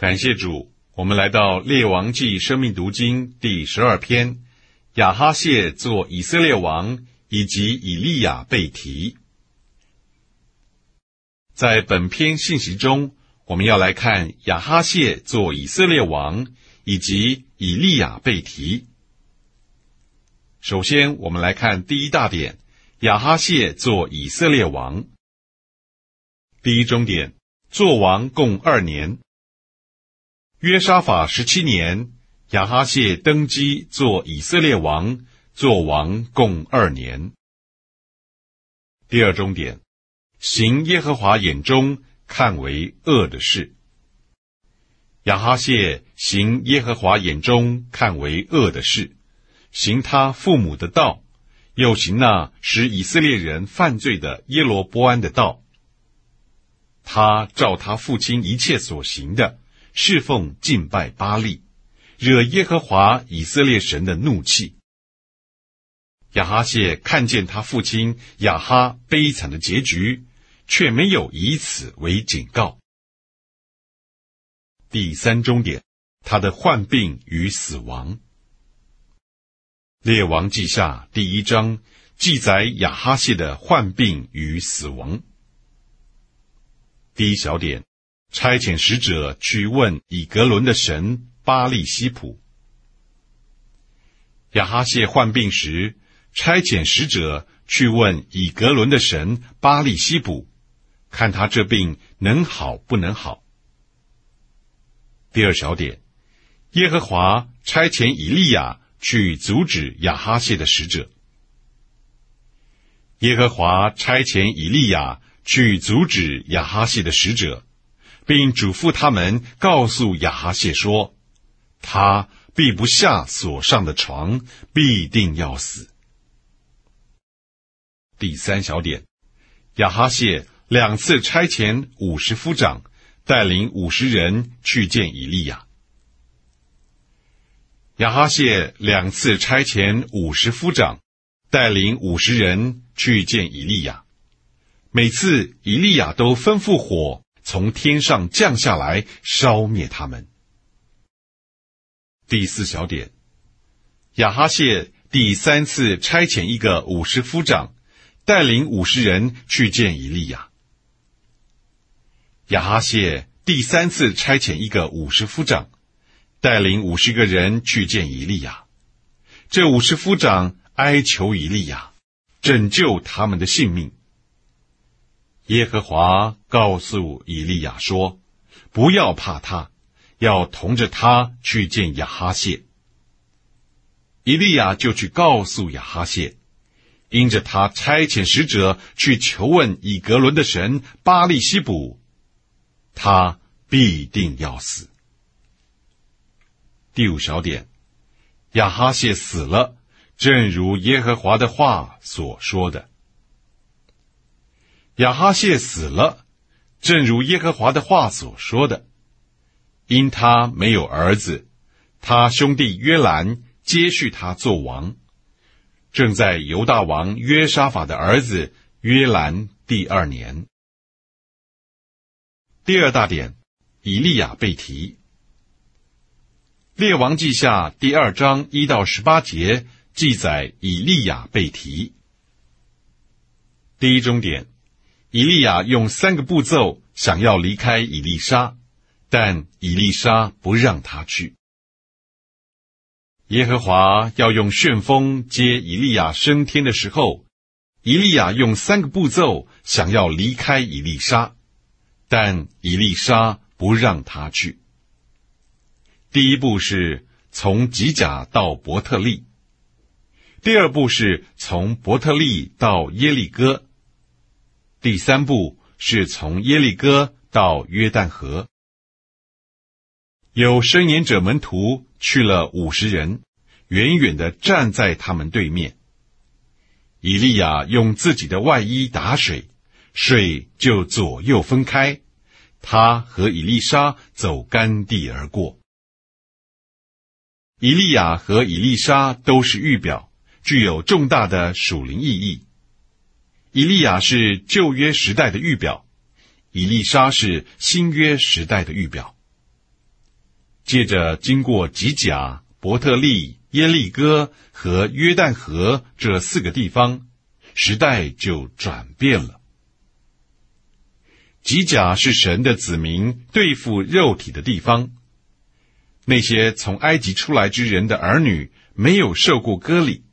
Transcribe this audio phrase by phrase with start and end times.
[0.00, 4.42] 感谢主，我们来到《列王记》生命读经第十二篇，
[4.94, 9.18] 亚哈谢做以色列王，以及以利亚被提。
[11.52, 16.46] 在本篇信息中，我们要来看亚哈谢做以色列王，
[16.84, 18.86] 以及以利亚被提。
[20.62, 22.56] 首先，我们来看第一大点：
[23.00, 25.04] 亚哈谢做以色列王。
[26.62, 27.34] 第一终点，
[27.70, 29.18] 做王共二年。
[30.60, 32.12] 约沙法十七年，
[32.50, 35.24] 亚哈谢登基做以色列王，
[35.54, 37.32] 做王共二年。
[39.08, 39.80] 第二终点，
[40.38, 43.74] 行耶和华眼中看为恶的事。
[45.22, 49.16] 亚哈谢行耶和华眼中看为恶的事，
[49.72, 51.22] 行他父母的道，
[51.74, 55.62] 又行那使以色列人犯罪的耶罗波安的道。
[57.02, 59.58] 他照他父亲一切所行的。
[60.02, 61.60] 侍奉敬拜巴利，
[62.16, 64.74] 惹耶和华以色列神的怒气。
[66.32, 70.24] 亚哈谢看见他父亲亚哈悲惨的结局，
[70.66, 72.78] 却没有以此为警告。
[74.88, 75.82] 第三终点，
[76.24, 78.18] 他的患病与死亡。
[80.02, 81.78] 列王记下第一章
[82.16, 85.22] 记载亚哈谢的患病与死亡。
[87.14, 87.89] 第一小点。
[88.30, 92.40] 差遣使者去问以格伦的神巴利西普。
[94.52, 95.96] 亚哈谢患病时，
[96.32, 100.48] 差遣使者去问以格伦的神巴利西普，
[101.10, 103.44] 看他这病能好不能好。
[105.32, 106.00] 第二小点，
[106.72, 111.10] 耶和华差遣以利亚去阻止亚哈谢的使者。
[113.20, 117.64] 耶和华差遣以利亚去阻止亚哈谢的使者。
[118.30, 121.16] 并嘱咐他们告诉亚哈谢说
[121.82, 125.90] ：“他必不下所上的床，必定要死。”
[128.20, 129.02] 第三小点，
[129.78, 132.84] 亚哈谢两次差遣五十夫长，
[133.24, 135.66] 带领五十人去见以利亚。
[137.96, 141.00] 亚哈谢两次差遣五十夫长，
[141.50, 144.04] 带领五十人去见以利亚。
[144.92, 147.24] 每次以利亚都吩咐火。
[147.42, 150.28] 从天上降下来，烧灭他们。
[152.28, 153.10] 第四小点，
[154.14, 157.74] 亚哈谢第三次差遣一个五十夫长，
[158.24, 160.48] 带领五十人去见以利亚。
[162.48, 165.70] 亚哈谢第三次差遣一个五十夫长，
[166.40, 168.64] 带领五十个人去见以利亚。
[169.48, 171.92] 这五十夫长哀求以利亚
[172.40, 173.92] 拯救他们的性命。
[175.50, 178.20] 耶和华告诉以利亚说
[178.70, 179.72] ：“不要怕他，
[180.18, 182.62] 要同着他去见亚哈谢。”
[184.22, 186.36] 以利亚就去告诉亚哈谢，
[187.08, 191.98] 因着他差遣使者去求问以格伦的神巴利西卜，
[192.94, 194.88] 他必定要死。
[196.94, 197.66] 第五小点，
[198.52, 199.74] 亚哈谢死了，
[200.16, 202.89] 正如耶和华的话所说的。
[204.96, 206.26] 亚哈谢死了，
[206.80, 208.86] 正如耶和华的话所说的，
[209.86, 211.48] 因他没有儿子，
[212.00, 214.96] 他兄弟约兰接续他做王，
[215.92, 220.46] 正在犹大王约沙法的儿子约兰第二年。
[222.64, 223.36] 第二大点，
[223.82, 224.98] 以利亚被提。
[226.74, 231.94] 列王记下第二章一到十八节记载以利亚被提。
[233.78, 234.46] 第一终点。
[235.10, 238.56] 以利亚用三个步骤想要离开以利沙，
[239.08, 241.34] 但以利沙不让他去。
[243.26, 247.24] 耶和华要用旋风接以利亚升天的时候，
[247.82, 251.34] 以利亚用三个步骤想要离开以利沙，
[252.08, 254.60] 但以利沙不让他去。
[256.12, 259.24] 第一步是从吉甲到伯特利，
[260.40, 263.66] 第二步是从伯特利到耶利哥。
[264.80, 268.48] 第三步是从耶利哥到约旦河，
[270.32, 273.20] 有申言者门徒去了五十人，
[273.68, 275.76] 远远的站在他们对面。
[277.00, 279.48] 以利亚用自己的外衣打水，
[279.92, 282.00] 水就左右分开，
[282.62, 285.58] 他和以利沙走干地而过。
[287.58, 290.10] 以利亚和以利沙都是预表，
[290.42, 292.46] 具有重大的属灵意义。
[293.52, 295.84] 以利亚是旧约时代的预表，
[296.52, 299.16] 以利沙是新约时代的预表。
[300.64, 307.08] 接着经过吉甲、伯特利、耶利哥和约旦河这四个地方，
[307.54, 309.40] 时代就转变了。
[311.42, 314.92] 吉甲是神的子民对付肉体的地方。
[316.04, 320.04] 那些从埃及出来之人的儿女没有受过割礼，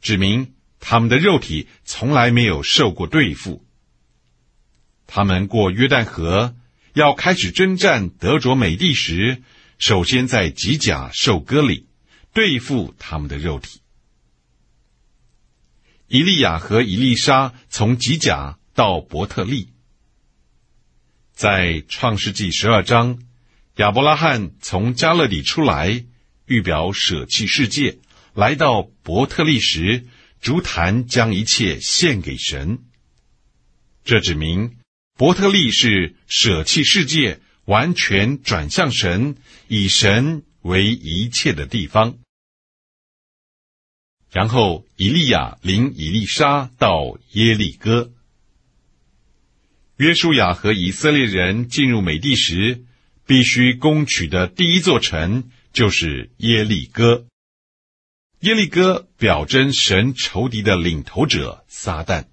[0.00, 3.64] 指明他们的肉体从来没有受过对付。
[5.06, 6.54] 他们过约旦河
[6.92, 9.42] 要开始征战德卓美地时，
[9.78, 11.86] 首先在吉甲受割礼，
[12.32, 13.80] 对付他们的肉体。
[16.08, 19.68] 以利亚和以利沙从吉甲到伯特利，
[21.32, 23.18] 在创世纪十二章，
[23.76, 26.04] 亚伯拉罕从加勒底出来，
[26.46, 27.98] 预表舍弃世界，
[28.34, 30.06] 来到伯特利时，
[30.40, 32.78] 竹坛将一切献给神。
[34.04, 34.76] 这指明
[35.16, 37.40] 伯特利是舍弃世界。
[37.68, 39.36] 完全转向神，
[39.66, 42.18] 以神为一切的地方。
[44.32, 48.10] 然后，以利亚领以利沙到耶利哥。
[49.98, 52.86] 约书亚和以色列人进入美地时，
[53.26, 57.26] 必须攻取的第一座城就是耶利哥。
[58.40, 62.26] 耶利哥表征神仇敌的领头者撒旦。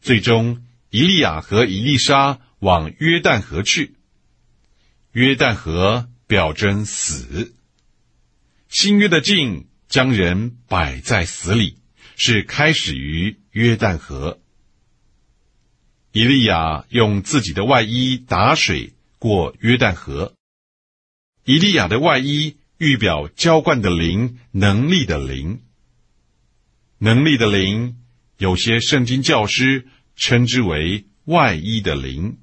[0.00, 2.40] 最终，以利亚和以利沙。
[2.60, 3.96] 往约旦河去。
[5.12, 7.54] 约旦河表征死。
[8.68, 11.78] 新约的镜将人摆在死里，
[12.16, 14.42] 是开始于约旦河。
[16.12, 20.34] 以利亚用自己的外衣打水过约旦河。
[21.44, 25.60] 以利亚的外衣预表浇灌的灵，能力的灵。
[26.96, 27.98] 能力的灵，
[28.38, 29.86] 有些圣经教师
[30.16, 32.38] 称之为外衣的灵。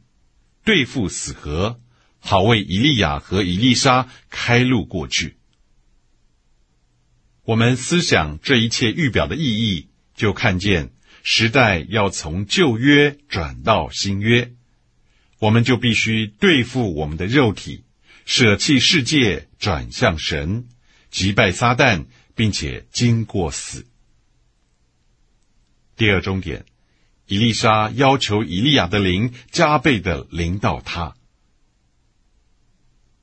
[0.64, 1.82] 对付死河，
[2.20, 5.38] 好为以利亚和以利沙开路过去。
[7.44, 10.92] 我们思想这一切预表的意义，就看见
[11.24, 14.54] 时代要从旧约转到新约，
[15.40, 17.86] 我们就必须对付我们的肉体，
[18.28, 20.68] 舍弃世界，转向神，
[21.10, 23.88] 击败撒旦，并且经过死。
[25.96, 26.66] 第二终点。
[27.28, 31.16] 伊丽莎要求以利亚的灵加倍的临到他。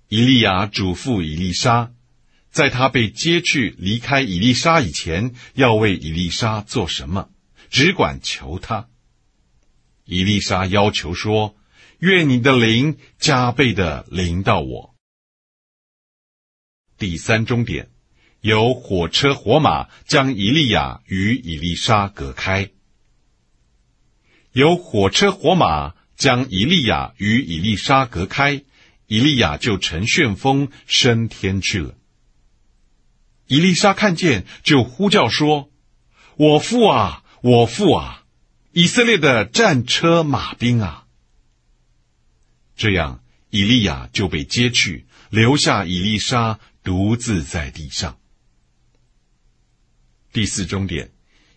[0.08, 1.92] 以利亚嘱咐伊丽莎，
[2.50, 7.28] 在他被接去离开伊丽莎以前，要为伊丽莎做什么，
[7.68, 8.88] 只管求他。
[10.06, 11.54] 伊丽莎要求说
[12.00, 14.93] ：“愿你的灵加倍的临到我。”
[16.96, 17.90] 第三终点，
[18.40, 22.70] 由火车火马将以利亚与以丽莎隔开。
[24.52, 28.62] 有火车火马将以利亚与以利沙隔开，
[29.08, 31.96] 以利亚就乘旋风升天去了。
[33.48, 35.70] 以利沙看见，就呼叫说
[36.38, 38.24] ：“我父啊，我父啊！
[38.72, 41.06] 以色列的战车马兵啊！”
[42.76, 48.18] 这样，以利亚就被接去，留下以利沙独自在地上。
[50.32, 51.10] 第四终点，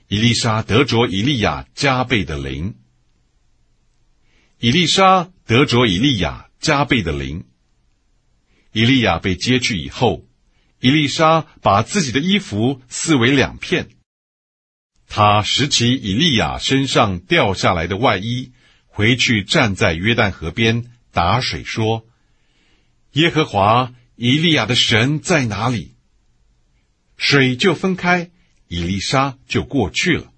[0.07, 2.75] 以利沙得着以利亚加倍的灵。
[4.59, 7.45] 以利沙得着以利亚加倍的灵。
[8.71, 10.25] 以利亚被接去以后，
[10.79, 13.89] 以利沙把自己的衣服撕为两片，
[15.07, 18.51] 他拾起以利亚身上掉下来的外衣，
[18.85, 22.05] 回去站在约旦河边打水，说
[23.13, 25.95] ：“耶和华以利亚的神在哪里？”
[27.17, 28.29] 水就分开，
[28.67, 30.31] 以利沙就过去了。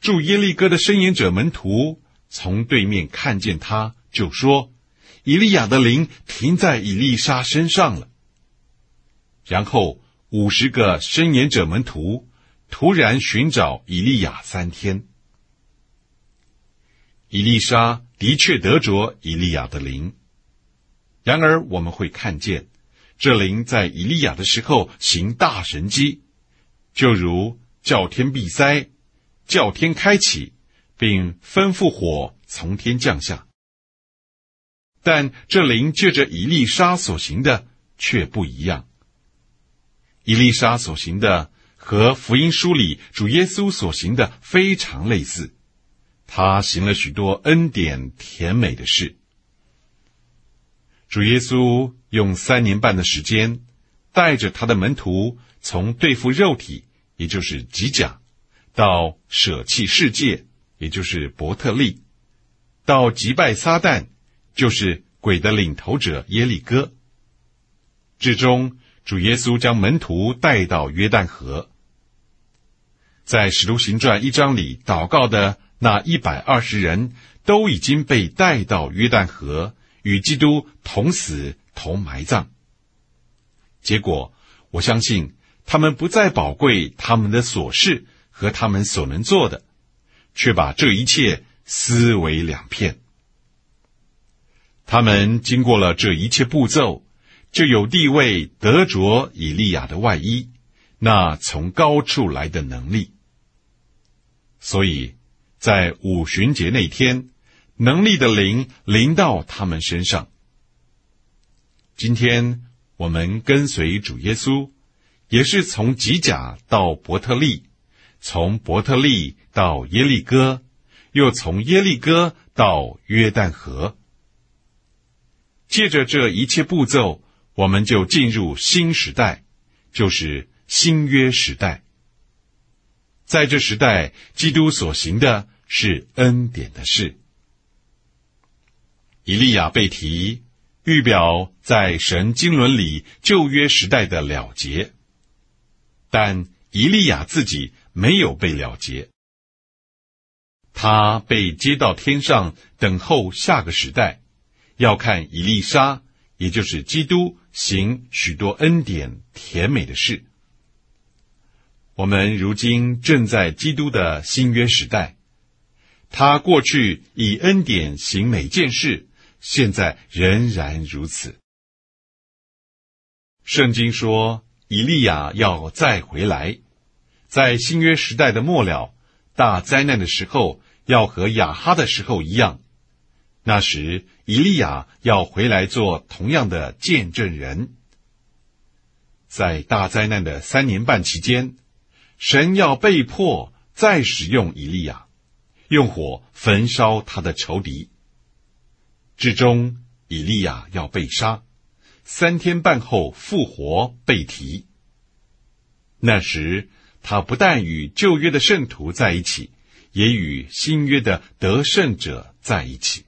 [0.00, 2.02] 住耶利哥的申言者门徒。
[2.30, 4.70] 从对面看见他，就说
[5.24, 8.10] ：“以利亚的灵停在以利沙身上了。”
[9.48, 12.28] 然后五十个申言者门徒
[12.68, 15.04] 突然寻找以利亚三天。
[17.30, 20.14] 以利沙的确得着以利亚的灵，
[21.22, 22.68] 然而我们会看见，
[23.18, 26.22] 这灵在以利亚的时候行大神迹，
[26.94, 28.90] 就如叫天闭塞，
[29.46, 30.52] 叫天开启。
[31.00, 33.46] 并吩咐火从天降下，
[35.00, 38.88] 但这灵借着以利沙所行的却不一样。
[40.24, 45.54] 以利沙所行的和福音书里主耶稣所行的非常类似，
[46.26, 49.17] 他行了许多恩典甜美的事。
[51.08, 53.60] 主耶稣用三年半的时间，
[54.12, 56.84] 带着他的门徒从对付肉体，
[57.16, 58.20] 也就是吉甲，
[58.74, 60.44] 到舍弃世界。
[60.78, 62.02] 也就是伯特利，
[62.84, 64.06] 到击败撒旦，
[64.54, 66.92] 就是鬼的领头者耶利哥。
[68.20, 71.68] 至终，主耶稣将门徒带到约旦河。
[73.24, 77.12] 在使徒行传一章里祷告的那一百二十人，
[77.44, 79.74] 都已经被带到约旦河，
[80.08, 82.50] 与基督同死同埋葬。
[83.82, 84.32] 结果，
[84.70, 85.34] 我相信
[85.66, 89.62] 他们不再宝贵他们的琐事和他们所能做的，
[90.34, 93.00] 却把这一切撕为两片。
[94.86, 97.04] 他们经过了这一切步骤，
[97.52, 100.48] 就有地位得着以利亚的外衣，
[100.98, 103.12] 那从高处来的能力。
[104.58, 105.16] 所以，
[105.58, 107.28] 在五旬节那天，
[107.78, 110.28] 能力的灵临到他们身上。
[111.96, 112.64] 今天
[112.96, 114.70] 我们跟随主耶稣，
[115.28, 117.64] 也是从吉甲到伯特利，
[118.20, 120.62] 从伯特利到耶利哥，
[121.12, 123.96] 又从耶利哥到约旦河。
[125.68, 127.22] 借着这一切步骤，
[127.54, 129.44] 我们就进入新时代，
[129.92, 131.84] 就是新约时代。
[133.24, 137.18] 在这时代，基督所行的是恩典的事。
[139.28, 140.42] 以利亚被提，
[140.84, 144.94] 预表在神经纶里旧约时代的了结，
[146.08, 149.10] 但以利亚自己没有被了结，
[150.72, 154.22] 他被接到天上，等候下个时代，
[154.78, 156.00] 要看以利沙，
[156.38, 160.24] 也就是基督行许多恩典甜美的事。
[161.96, 165.16] 我们如今正在基督的新约时代，
[166.08, 169.04] 他过去以恩典行每件事，
[169.40, 171.38] 现在仍然如此。
[173.44, 176.58] 圣经说，以利亚要再回来，
[177.26, 178.94] 在新约时代的末了，
[179.34, 182.60] 大灾难的时候，要和亚哈的时候一样。
[183.44, 187.74] 那时，以利亚要回来做同样的见证人。
[189.26, 191.56] 在大灾难的三年半期间。
[192.20, 195.06] 神要被迫再使用以利亚，
[195.68, 197.90] 用火焚烧他的仇敌。
[199.18, 201.42] 至终，以利亚要被杀，
[202.04, 204.66] 三天半后复活被提。
[205.98, 206.68] 那时，
[207.02, 209.50] 他不但与旧约的圣徒在一起，
[209.90, 213.06] 也与新约的得胜者在一起。